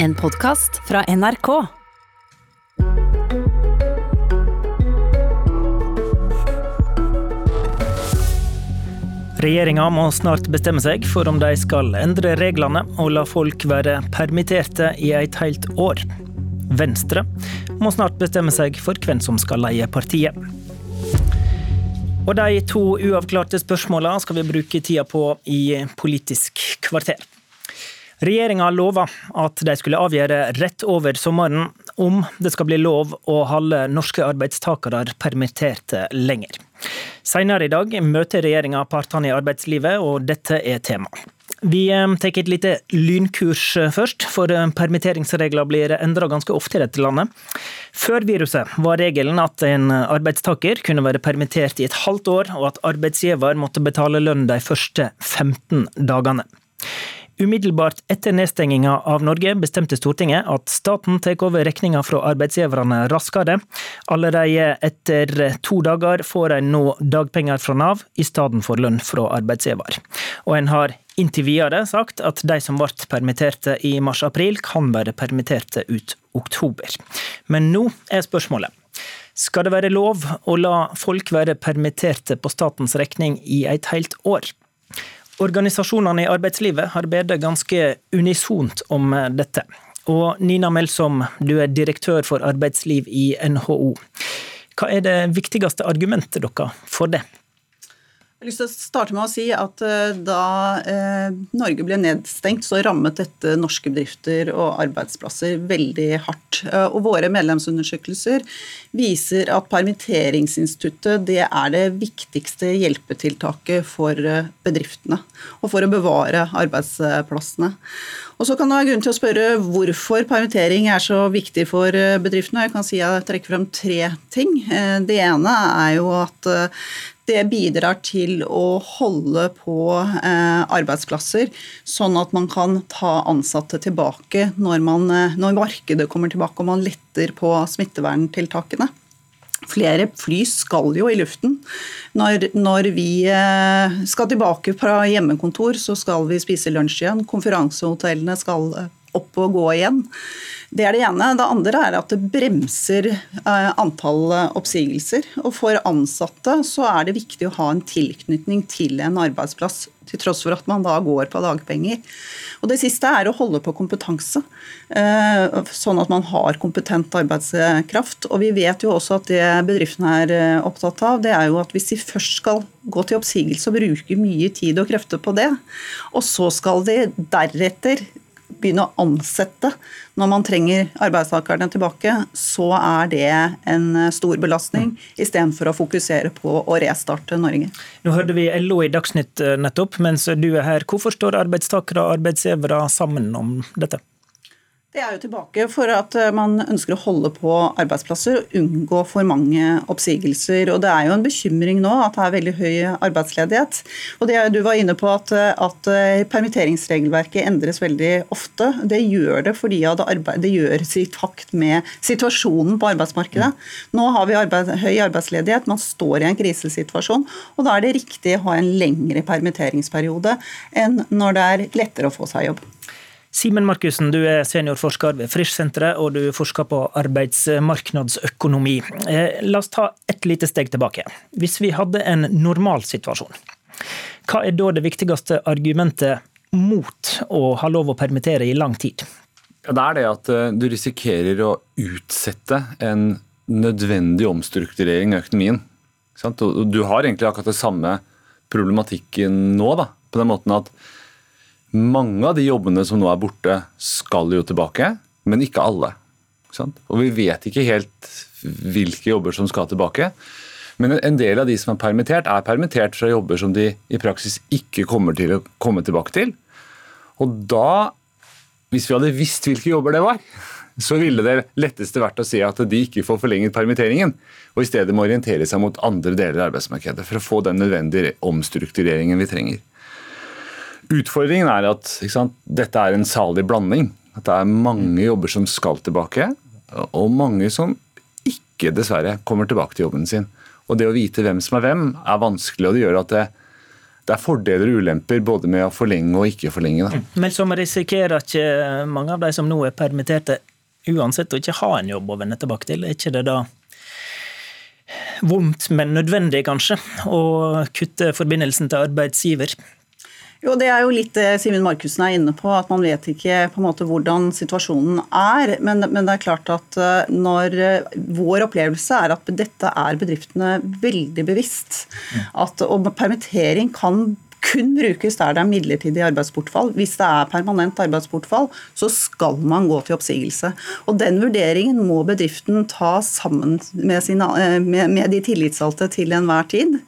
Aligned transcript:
En 0.00 0.14
podkast 0.14 0.76
fra 0.88 1.00
NRK. 1.08 1.48
Regjeringa 9.38 9.88
må 9.90 10.04
snart 10.14 10.46
bestemme 10.54 10.78
seg 10.84 11.02
for 11.02 11.26
om 11.26 11.40
de 11.42 11.50
skal 11.58 11.90
endre 11.98 12.36
reglene 12.38 12.84
og 12.94 13.10
la 13.16 13.24
folk 13.26 13.66
være 13.66 13.96
permitterte 14.14 14.92
i 15.02 15.10
et 15.18 15.34
helt 15.42 15.66
år. 15.74 16.04
Venstre 16.78 17.24
må 17.82 17.90
snart 17.90 18.20
bestemme 18.22 18.54
seg 18.54 18.78
for 18.78 18.94
hvem 19.02 19.18
som 19.24 19.40
skal 19.42 19.64
leie 19.66 19.88
partiet. 19.90 20.38
Og 22.28 22.36
de 22.38 22.62
to 22.70 22.84
uavklarte 23.00 23.58
spørsmåla 23.58 24.14
skal 24.22 24.38
vi 24.38 24.46
bruke 24.52 24.78
tida 24.78 25.02
på 25.10 25.24
i 25.50 25.82
Politisk 25.98 26.62
kvarter. 26.86 27.18
Regjeringa 28.18 28.70
lova 28.74 29.04
at 29.38 29.60
de 29.62 29.74
skulle 29.78 29.98
avgjøre 30.02 30.40
rett 30.58 30.82
over 30.82 31.14
sommeren 31.18 31.68
om 32.02 32.24
det 32.42 32.50
skal 32.54 32.66
bli 32.66 32.80
lov 32.80 33.14
å 33.30 33.36
holde 33.46 33.84
norske 33.92 34.24
arbeidstakere 34.26 35.04
permitterte 35.22 36.08
lenger. 36.14 36.58
Senere 37.22 37.66
i 37.66 37.72
dag 37.72 37.94
møter 38.02 38.42
regjeringa 38.42 38.84
partene 38.90 39.30
i 39.30 39.34
arbeidslivet, 39.34 39.98
og 40.02 40.26
dette 40.26 40.58
er 40.58 40.82
tema. 40.82 41.10
Vi 41.62 41.88
eh, 41.90 42.12
tar 42.22 42.38
et 42.38 42.50
lite 42.50 42.74
lynkurs 42.94 43.64
først, 43.94 44.26
for 44.30 44.50
eh, 44.54 44.66
permitteringsregler 44.78 45.66
blir 45.70 45.94
endra 45.98 46.28
ganske 46.30 46.54
ofte 46.54 46.78
i 46.78 46.84
dette 46.84 47.02
landet. 47.02 47.30
Før 47.94 48.26
viruset 48.26 48.78
var 48.82 49.02
regelen 49.02 49.42
at 49.42 49.62
en 49.66 49.90
arbeidstaker 49.90 50.82
kunne 50.86 51.06
være 51.06 51.22
permittert 51.22 51.82
i 51.82 51.86
et 51.88 51.98
halvt 52.04 52.30
år, 52.34 52.54
og 52.58 52.70
at 52.72 52.80
arbeidsgiver 52.86 53.58
måtte 53.58 53.82
betale 53.82 54.22
lønn 54.22 54.46
de 54.50 54.58
første 54.62 55.12
15 55.18 55.86
dagene. 55.98 56.46
Umiddelbart 57.38 58.00
etter 58.10 58.32
nedstenginga 58.34 58.96
av 59.06 59.22
Norge 59.22 59.52
bestemte 59.54 59.96
Stortinget 59.96 60.48
at 60.50 60.70
staten 60.72 61.20
tar 61.22 61.38
over 61.46 61.62
regninga 61.64 62.00
fra 62.02 62.24
arbeidsgiverne 62.32 63.04
raskere. 63.12 63.60
Allerede 64.10 64.72
etter 64.82 65.30
to 65.62 65.78
dager 65.86 66.24
får 66.26 66.56
en 66.56 66.72
nå 66.74 66.82
dagpenger 66.98 67.62
fra 67.62 67.76
Nav 67.78 68.02
i 68.18 68.26
stedet 68.26 68.64
for 68.66 68.82
lønn 68.82 68.98
fra 68.98 69.28
arbeidsgiver. 69.38 70.00
Og 70.50 70.58
en 70.58 70.72
har 70.72 70.96
inntil 71.18 71.46
videre 71.46 71.84
sagt 71.86 72.18
at 72.26 72.42
de 72.42 72.58
som 72.62 72.80
ble 72.80 72.90
permitterte 73.10 73.78
i 73.86 73.94
mars-april, 74.02 74.58
kan 74.58 74.90
være 74.94 75.14
permitterte 75.14 75.86
ut 75.86 76.18
oktober. 76.34 76.98
Men 77.46 77.70
nå 77.70 77.86
er 78.10 78.26
spørsmålet. 78.26 78.74
Skal 79.38 79.68
det 79.68 79.76
være 79.76 79.94
lov 79.94 80.26
å 80.50 80.58
la 80.58 80.88
folk 80.98 81.30
være 81.30 81.54
permitterte 81.54 82.34
på 82.34 82.50
statens 82.50 82.98
regning 82.98 83.38
i 83.46 83.62
et 83.70 83.86
helt 83.94 84.18
år? 84.26 84.50
Organisasjonene 85.38 86.24
i 86.24 86.30
arbeidslivet 86.30 86.94
har 86.96 87.06
bedt 87.06 87.36
ganske 87.38 87.94
unisont 88.16 88.82
om 88.90 89.12
dette. 89.38 89.62
Og 90.10 90.40
Nina 90.42 90.70
Melsom, 90.72 91.22
du 91.38 91.60
er 91.62 91.70
direktør 91.70 92.24
for 92.26 92.42
arbeidsliv 92.42 93.06
i 93.06 93.30
NHO. 93.46 93.92
Hva 94.78 94.88
er 94.94 95.04
det 95.04 95.16
viktigste 95.36 95.86
argumentet 95.86 96.42
deres 96.42 96.82
for 96.86 97.10
det? 97.12 97.22
Jeg 98.38 98.44
har 98.44 98.50
lyst 98.52 98.60
til 98.60 98.68
å 98.68 98.70
starte 98.70 99.14
med 99.16 99.24
å 99.24 99.30
si 99.32 99.44
at 99.50 99.82
eh, 99.82 100.12
Da 100.22 100.42
eh, 100.86 101.32
Norge 101.58 101.82
ble 101.82 101.96
nedstengt, 101.98 102.62
så 102.62 102.78
rammet 102.86 103.18
dette 103.18 103.56
norske 103.58 103.90
bedrifter 103.90 104.52
og 104.52 104.78
arbeidsplasser 104.78 105.56
veldig 105.66 106.20
hardt. 106.22 106.60
Eh, 106.70 106.86
og 106.86 107.02
Våre 107.08 107.32
medlemsundersøkelser 107.34 108.46
viser 108.94 109.50
at 109.50 109.66
permitteringsinstituttet 109.74 111.26
det 111.26 111.40
er 111.48 111.74
det 111.74 111.82
viktigste 111.98 112.70
hjelpetiltaket 112.76 113.82
for 113.90 114.14
bedriftene. 114.62 115.18
Og 115.58 115.74
for 115.74 115.82
å 115.82 115.90
bevare 115.90 116.46
arbeidsplassene. 116.62 117.74
Og 118.38 118.46
så 118.46 118.54
kan 118.54 118.70
det 118.70 118.78
være 118.78 118.90
grunn 118.92 119.02
til 119.02 119.16
å 119.16 119.18
spørre 119.18 119.50
hvorfor 119.66 120.30
permittering 120.30 120.86
er 120.94 121.02
så 121.02 121.24
viktig 121.34 121.66
for 121.74 121.90
bedriftene. 122.22 122.68
Jeg 122.68 122.76
kan 122.78 122.86
si 122.86 123.02
jeg 123.02 123.26
trekker 123.26 123.56
frem 123.56 123.70
tre 123.74 124.12
ting. 124.30 124.60
Det 125.10 125.22
ene 125.26 125.60
er 125.74 125.96
jo 125.98 126.12
at 126.22 126.54
det 127.28 127.42
bidrar 127.50 128.00
til 128.06 128.42
å 128.44 128.78
holde 128.96 129.48
på 129.60 129.78
eh, 129.98 130.62
arbeidsplasser, 130.64 131.52
sånn 131.84 132.16
at 132.20 132.32
man 132.36 132.48
kan 132.50 132.80
ta 132.90 133.20
ansatte 133.28 133.80
tilbake 133.84 134.50
når, 134.56 134.80
man, 134.84 135.08
eh, 135.12 135.36
når 135.38 135.58
markedet 135.58 136.08
kommer 136.10 136.32
tilbake 136.32 136.64
og 136.64 136.70
man 136.70 136.84
letter 136.84 137.34
på 137.36 137.52
smitteverntiltakene. 137.68 138.88
Flere 139.68 140.06
fly 140.16 140.44
skal 140.48 140.94
jo 140.96 141.08
i 141.10 141.16
luften. 141.18 141.58
Når, 142.16 142.50
når, 142.56 142.92
vi 142.96 143.26
eh, 143.28 143.98
skal 144.08 144.30
tilbake 144.30 144.72
fra 144.78 145.02
hjemmekontor, 145.10 145.76
så 145.80 145.96
skal 145.98 146.28
vi 146.30 146.38
spise 146.40 146.72
lunsj 146.72 147.02
igjen. 147.02 147.26
Konferansehotellene 147.28 148.38
skal 148.38 148.70
opp 149.16 149.40
og 149.40 149.56
gå 149.56 149.66
igjen. 149.78 150.02
Det 150.68 150.84
er 150.84 150.92
det 150.92 151.04
ene. 151.06 151.30
Det 151.38 151.46
andre 151.48 151.84
er 151.86 151.96
at 151.96 152.10
det 152.12 152.30
bremser 152.32 153.08
eh, 153.08 153.70
antall 153.80 154.34
oppsigelser. 154.58 155.24
Og 155.44 155.54
for 155.56 155.78
ansatte 155.88 156.58
så 156.68 156.84
er 156.90 157.08
det 157.08 157.16
viktig 157.16 157.48
å 157.48 157.54
ha 157.56 157.70
en 157.72 157.84
tilknytning 157.88 158.66
til 158.68 159.00
en 159.00 159.16
arbeidsplass, 159.22 159.86
til 160.08 160.20
tross 160.20 160.44
for 160.44 160.56
at 160.56 160.68
man 160.68 160.84
da 160.84 160.98
går 161.04 161.30
på 161.32 161.40
dagpenger. 161.44 162.02
Og 162.60 162.68
Det 162.68 162.78
siste 162.80 163.08
er 163.08 163.28
å 163.28 163.36
holde 163.36 163.62
på 163.64 163.74
kompetanse, 163.76 164.42
eh, 164.90 165.56
sånn 165.72 166.00
at 166.02 166.12
man 166.12 166.24
har 166.28 166.60
kompetent 166.60 167.16
arbeidskraft. 167.16 168.28
Og 168.28 168.40
Vi 168.44 168.52
vet 168.52 168.84
jo 168.84 168.92
også 168.96 169.18
at 169.22 169.32
det 169.32 169.42
bedriftene 169.68 170.14
er 170.24 170.36
eh, 170.36 170.60
opptatt 170.60 171.00
av, 171.02 171.22
det 171.24 171.32
er 171.32 171.48
jo 171.48 171.60
at 171.62 171.72
hvis 171.72 171.92
de 171.94 172.00
først 172.02 172.40
skal 172.42 172.64
gå 172.88 173.04
til 173.06 173.20
oppsigelse 173.20 173.68
og 173.70 173.78
bruke 173.80 174.20
mye 174.20 174.52
tid 174.52 174.78
og 174.80 174.88
krefter 174.88 175.20
på 175.20 175.32
det, 175.36 175.50
og 176.12 176.24
så 176.24 176.52
skal 176.52 176.84
de 176.84 177.06
deretter 177.16 178.04
begynne 178.60 178.86
å 178.86 179.04
ansette 179.04 179.72
når 180.18 180.30
man 180.32 180.44
trenger 180.46 180.88
arbeidstakerne 181.04 181.68
tilbake, 181.70 182.14
så 182.36 182.72
er 182.78 183.10
det 183.12 183.30
en 183.70 183.86
stor 184.14 184.40
belastning, 184.42 184.96
istedenfor 185.16 185.70
å 185.70 185.76
fokusere 185.78 186.32
på 186.34 186.60
å 186.64 186.78
restarte 186.82 187.38
Norge. 187.40 187.70
Nå 188.02 188.14
hørte 188.16 188.36
vi 188.36 188.48
LO 188.64 188.82
i 188.82 188.90
Dagsnytt 188.92 189.42
eh, 189.44 189.56
nettopp, 189.60 190.00
mens 190.02 190.26
du 190.26 190.50
er 190.56 190.66
her. 190.66 190.86
Hvorfor 190.88 191.14
står 191.14 191.38
arbeidstakere 191.44 192.04
og 192.04 192.18
arbeidsgivere 192.18 192.84
sammen 192.92 193.30
om 193.38 193.58
dette? 193.78 194.02
Det 194.98 195.04
er 195.06 195.12
jo 195.14 195.20
tilbake 195.22 195.64
for 195.70 195.90
at 195.94 196.14
eh, 196.18 196.32
man 196.34 196.56
ønsker 196.64 196.96
å 196.96 196.98
holde 196.98 197.28
på 197.30 197.52
arbeidsplasser 197.78 198.40
og 198.40 198.54
unngå 198.58 199.04
for 199.06 199.22
mange 199.28 199.76
oppsigelser. 199.92 200.72
Og 200.72 200.80
Det 200.82 200.90
er 200.90 201.06
jo 201.06 201.12
en 201.14 201.22
bekymring 201.22 201.78
nå 201.84 201.92
at 202.02 202.16
det 202.16 202.24
er 202.24 202.32
veldig 202.34 202.54
høy 202.58 202.72
arbeidsledighet. 203.06 203.78
Og 204.18 204.26
det 204.26 204.40
Du 204.56 204.58
var 204.66 204.74
inne 204.80 204.96
på 204.98 205.06
at, 205.12 205.30
eh, 205.30 205.52
at 205.54 205.90
eh, 205.92 206.24
permitteringsregelverket 206.32 207.46
endres 207.46 207.78
veldig 207.78 208.10
ofte. 208.34 208.72
Det 208.90 208.98
gjør 209.04 209.46
det 209.46 209.54
fordi 209.60 209.78
det 209.86 210.50
gjør 210.50 210.82
sitt 210.88 211.14
takt 211.14 211.54
med 211.54 211.86
situasjonen 212.02 212.80
på 212.82 212.90
arbeidsmarkedet. 212.90 213.52
Nå 213.94 214.08
har 214.16 214.26
vi 214.26 214.38
arbeid, 214.40 214.72
høy 214.82 214.98
arbeidsledighet, 215.04 215.70
man 215.70 215.78
står 215.78 216.24
i 216.24 216.32
en 216.32 216.40
krisesituasjon. 216.40 217.28
og 217.54 217.68
Da 217.68 217.76
er 217.76 217.86
det 217.86 217.94
riktig 218.00 218.34
å 218.34 218.48
ha 218.48 218.58
en 218.58 218.72
lengre 218.82 219.22
permitteringsperiode 219.22 220.40
enn 220.74 221.04
når 221.06 221.38
det 221.38 221.46
er 221.46 221.64
lettere 221.84 222.10
å 222.10 222.16
få 222.18 222.26
seg 222.26 222.50
jobb. 222.50 222.66
Simen 223.30 223.66
Markussen, 223.68 224.08
du 224.10 224.22
er 224.24 224.40
seniorforsker 224.48 225.18
ved 225.18 225.28
Frisch-senteret, 225.28 225.98
og 226.00 226.14
du 226.16 226.30
forsker 226.32 226.64
på 226.68 226.80
arbeidsmarkedsøkonomi. 226.96 228.78
Eh, 229.04 229.42
la 229.44 229.60
oss 229.60 229.68
ta 229.74 229.90
et 230.08 230.24
lite 230.28 230.48
steg 230.48 230.72
tilbake. 230.72 231.04
Hvis 231.36 231.58
vi 231.60 231.74
hadde 231.76 232.00
en 232.08 232.24
normalsituasjon, 232.32 233.36
hva 234.28 234.42
er 234.48 234.56
da 234.56 234.72
det 234.72 234.84
viktigste 234.86 235.42
argumentet 235.48 236.24
mot 236.56 237.14
å 237.28 237.52
ha 237.60 237.68
lov 237.68 237.92
å 237.92 237.98
permittere 237.98 238.48
i 238.48 238.56
lang 238.56 238.74
tid? 238.80 239.04
Det 239.68 239.84
er 239.84 239.98
det 239.98 240.08
at 240.08 240.32
eh, 240.32 240.50
du 240.56 240.68
risikerer 240.72 241.44
å 241.44 241.54
utsette 241.84 242.62
en 242.80 243.10
nødvendig 243.48 244.28
omstrukturering 244.28 245.12
av 245.12 245.26
økonomien. 245.26 245.60
Du 246.18 246.80
har 246.88 247.04
egentlig 247.04 247.28
akkurat 247.28 247.52
det 247.52 247.60
samme 247.60 247.98
problematikken 248.52 249.52
nå, 249.56 249.74
da, 249.78 249.92
på 250.08 250.20
den 250.20 250.30
måten 250.32 250.56
at 250.56 250.72
mange 251.76 252.24
av 252.26 252.36
de 252.38 252.46
jobbene 252.46 252.84
som 252.86 253.00
nå 253.00 253.08
er 253.10 253.20
borte, 253.20 253.60
skal 253.76 254.32
jo 254.32 254.44
tilbake, 254.46 254.94
men 255.28 255.44
ikke 255.44 255.64
alle. 255.64 255.92
Og 256.88 257.02
vi 257.02 257.10
vet 257.14 257.48
ikke 257.48 257.66
helt 257.66 258.12
hvilke 258.42 259.10
jobber 259.12 259.34
som 259.36 259.48
skal 259.50 259.68
tilbake. 259.68 260.10
Men 260.78 260.94
en 261.02 261.18
del 261.18 261.40
av 261.42 261.48
de 261.48 261.56
som 261.58 261.74
er 261.74 261.80
permittert, 261.82 262.28
er 262.30 262.44
permittert 262.46 262.96
fra 262.96 263.10
jobber 263.10 263.40
som 263.40 263.52
de 263.54 263.72
i 263.74 264.00
praksis 264.00 264.38
ikke 264.54 264.86
kommer 264.88 265.16
til 265.18 265.34
å 265.36 265.42
komme 265.62 265.82
tilbake 265.84 266.14
til. 266.14 266.32
Og 267.18 267.34
da, 267.50 267.90
hvis 268.70 268.86
vi 268.86 268.94
hadde 268.94 269.16
visst 269.16 269.48
hvilke 269.50 269.72
jobber 269.72 269.96
det 269.96 270.04
var, 270.04 270.22
så 270.78 270.94
ville 271.00 271.24
det 271.26 271.48
letteste 271.58 271.98
vært 271.98 272.20
å 272.22 272.26
si 272.26 272.38
at 272.46 272.60
de 272.70 272.82
ikke 272.86 273.02
får 273.02 273.18
forlenget 273.24 273.54
permitteringen, 273.54 274.12
og 274.54 274.62
i 274.62 274.68
stedet 274.68 274.94
må 274.94 275.02
orientere 275.02 275.46
seg 275.46 275.58
mot 275.62 275.80
andre 275.82 276.14
deler 276.14 276.38
av 276.38 276.52
arbeidsmarkedet 276.52 277.06
for 277.06 277.18
å 277.18 277.24
få 277.24 277.40
den 277.48 277.58
nødvendige 277.58 278.14
omstruktureringen 278.26 279.18
vi 279.18 279.26
trenger. 279.30 279.58
Utfordringen 280.88 281.50
er 281.52 281.68
at 281.68 281.88
sant, 282.08 282.34
dette 282.44 282.80
er 282.80 282.96
en 282.96 283.06
salig 283.06 283.44
blanding. 283.48 283.90
At 284.16 284.26
det 284.26 284.34
er 284.34 284.48
mange 284.48 285.04
jobber 285.04 285.30
som 285.30 285.44
skal 285.48 285.80
tilbake, 285.84 286.30
og 286.90 287.10
mange 287.12 287.50
som 287.52 287.76
ikke 288.28 288.72
dessverre 288.74 289.18
kommer 289.28 289.48
tilbake 289.48 289.76
til 289.76 289.86
jobben 289.86 290.08
sin. 290.08 290.26
Og 290.68 290.76
Det 290.80 290.88
å 290.88 290.94
vite 290.94 291.24
hvem 291.24 291.40
som 291.44 291.58
er 291.58 291.64
hvem, 291.64 291.84
er 292.04 292.20
vanskelig, 292.20 292.68
og 292.68 292.76
det 292.76 292.82
gjør 292.82 292.98
at 293.00 293.12
det, 293.12 293.24
det 294.08 294.14
er 294.16 294.20
fordeler 294.20 294.72
og 294.72 294.82
ulemper 294.82 295.22
både 295.24 295.50
med 295.52 295.66
å 295.66 295.72
forlenge 295.72 296.16
og 296.16 296.28
ikke 296.28 296.52
forlenge. 296.52 296.88
Da. 296.88 297.20
Men 297.20 297.32
som 297.32 297.52
risikerer 297.56 298.18
ikke 298.20 298.44
mange 298.88 299.16
av 299.16 299.24
de 299.24 299.32
som 299.36 299.48
nå 299.48 299.62
er 299.68 299.76
permitterte, 299.76 300.40
uansett 300.88 301.32
å 301.32 301.40
ikke 301.40 301.56
ha 301.60 301.72
en 301.78 301.92
jobb 301.92 302.10
å 302.10 302.18
vende 302.20 302.36
tilbake 302.40 302.68
til? 302.68 302.84
Er 302.84 302.96
ikke 302.96 303.12
det 303.16 303.26
da 303.28 303.42
vondt, 305.28 305.68
men 305.74 305.92
nødvendig, 305.96 306.44
kanskje, 306.48 306.78
å 307.08 307.64
kutte 307.76 308.12
forbindelsen 308.16 308.70
til 308.70 308.88
arbeidsgiver? 308.88 309.52
Jo, 310.44 310.54
Det 310.54 310.68
er 310.70 310.84
jo 310.84 310.92
litt 310.94 311.10
det 311.16 311.40
Simen 311.42 311.64
Markussen 311.66 312.04
er 312.06 312.14
inne 312.14 312.34
på, 312.36 312.50
at 312.54 312.68
man 312.70 312.84
vet 312.84 313.08
ikke 313.10 313.48
på 313.50 313.58
en 313.58 313.66
måte 313.66 313.86
hvordan 313.88 314.30
situasjonen 314.34 315.00
er. 315.10 315.56
Men, 315.58 315.82
men, 315.88 316.06
det 316.06 316.14
er 316.14 316.22
klart 316.28 316.52
at 316.54 316.78
eh, 316.78 317.10
når 317.10 317.58
eh, 317.58 317.98
vår 318.14 318.46
opplevelse 318.46 319.02
er 319.02 319.16
at 319.16 319.34
dette 319.34 319.72
er 319.74 319.98
bedriftene 319.98 320.58
veldig 320.84 321.26
bevisst. 321.26 321.84
At, 322.38 322.62
og 322.62 322.86
permittering 322.94 323.74
kan 323.74 324.14
kun 324.48 324.74
brukes 324.78 325.18
der 325.18 325.34
det 325.34 325.42
er 325.42 325.50
midlertidig 325.50 326.02
arbeidsbortfall. 326.06 326.70
Hvis 326.78 326.94
det 327.00 327.06
er 327.10 327.28
permanent 327.32 327.80
arbeidsbortfall, 327.82 328.46
så 328.78 328.88
skal 328.92 329.38
man 329.42 329.66
gå 329.68 329.80
til 329.84 329.98
oppsigelse. 329.98 330.52
Og 330.86 330.98
Den 331.02 331.18
vurderingen 331.22 331.82
må 331.88 332.04
bedriften 332.06 332.62
ta 332.70 332.98
sammen 333.02 333.58
med, 333.74 334.02
sine, 334.06 334.30
eh, 334.38 334.58
med, 334.62 334.94
med 334.94 335.10
de 335.10 335.20
tillitsvalgte 335.20 335.90
til 335.98 336.14
enhver 336.14 336.46
tid. 336.46 336.78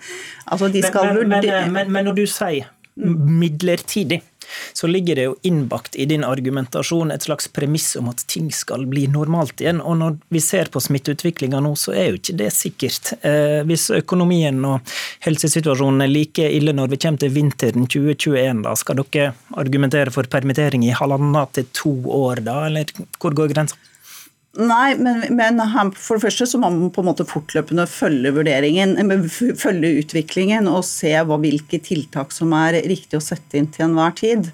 Altså 0.47 0.71
de 0.71 0.83
men, 0.87 1.29
men, 1.29 1.73
men, 1.73 1.91
men 1.91 2.07
når 2.07 2.23
du 2.23 2.29
sier 2.31 2.71
midlertidig, 3.05 4.21
så 4.73 4.87
ligger 4.87 5.17
det 5.17 5.23
jo 5.23 5.35
innbakt 5.47 5.97
i 5.97 6.05
din 6.11 6.25
argumentasjon 6.25 7.11
et 7.11 7.23
slags 7.23 7.49
premiss 7.49 7.97
om 7.97 8.09
at 8.11 8.25
ting 8.27 8.49
skal 8.55 8.87
bli 8.91 9.07
normalt 9.11 9.61
igjen. 9.63 9.81
Og 9.81 9.99
når 10.01 10.17
vi 10.35 10.43
ser 10.43 10.71
på 10.73 10.83
smitteutviklinga 10.83 11.61
nå, 11.63 11.75
så 11.79 11.95
er 11.95 12.11
jo 12.11 12.21
ikke 12.21 12.39
det 12.41 12.51
sikkert. 12.57 13.13
Eh, 13.27 13.61
hvis 13.69 13.89
økonomien 13.95 14.59
og 14.67 14.95
helsesituasjonen 15.27 16.07
er 16.07 16.13
like 16.13 16.49
ille 16.51 16.75
når 16.77 16.95
vi 16.95 17.01
kommer 17.05 17.23
til 17.23 17.35
vinteren 17.37 17.87
2021, 17.87 18.65
da 18.67 18.75
skal 18.79 19.05
dere 19.05 19.35
argumentere 19.61 20.15
for 20.15 20.31
permittering 20.31 20.87
i 20.87 20.97
halvannet 20.97 21.55
til 21.59 21.71
to 21.77 21.95
år 22.21 22.43
da, 22.47 22.65
eller 22.67 22.91
hvor 23.21 23.37
går 23.37 23.55
grensa? 23.55 23.79
Nei, 24.59 24.97
men, 24.99 25.21
men, 25.39 25.61
for 25.95 26.19
det 26.19 26.25
første 26.25 26.47
så 26.51 26.59
må 26.59 26.73
man 26.75 26.89
på 26.91 27.05
en 27.05 27.07
måte 27.07 27.23
fortløpende 27.23 27.85
følge 27.87 28.33
vurderingen, 28.35 28.97
eh, 28.99 29.29
følge 29.55 29.93
utviklingen 30.01 30.67
og 30.67 30.83
se 30.89 31.13
hva, 31.15 31.37
hvilke 31.39 31.79
tiltak 31.87 32.35
som 32.35 32.51
er 32.59 32.81
riktig 32.91 33.21
å 33.21 33.23
sette 33.23 33.61
inn 33.61 33.69
til 33.71 33.87
enhver 33.87 34.17
tid. 34.19 34.49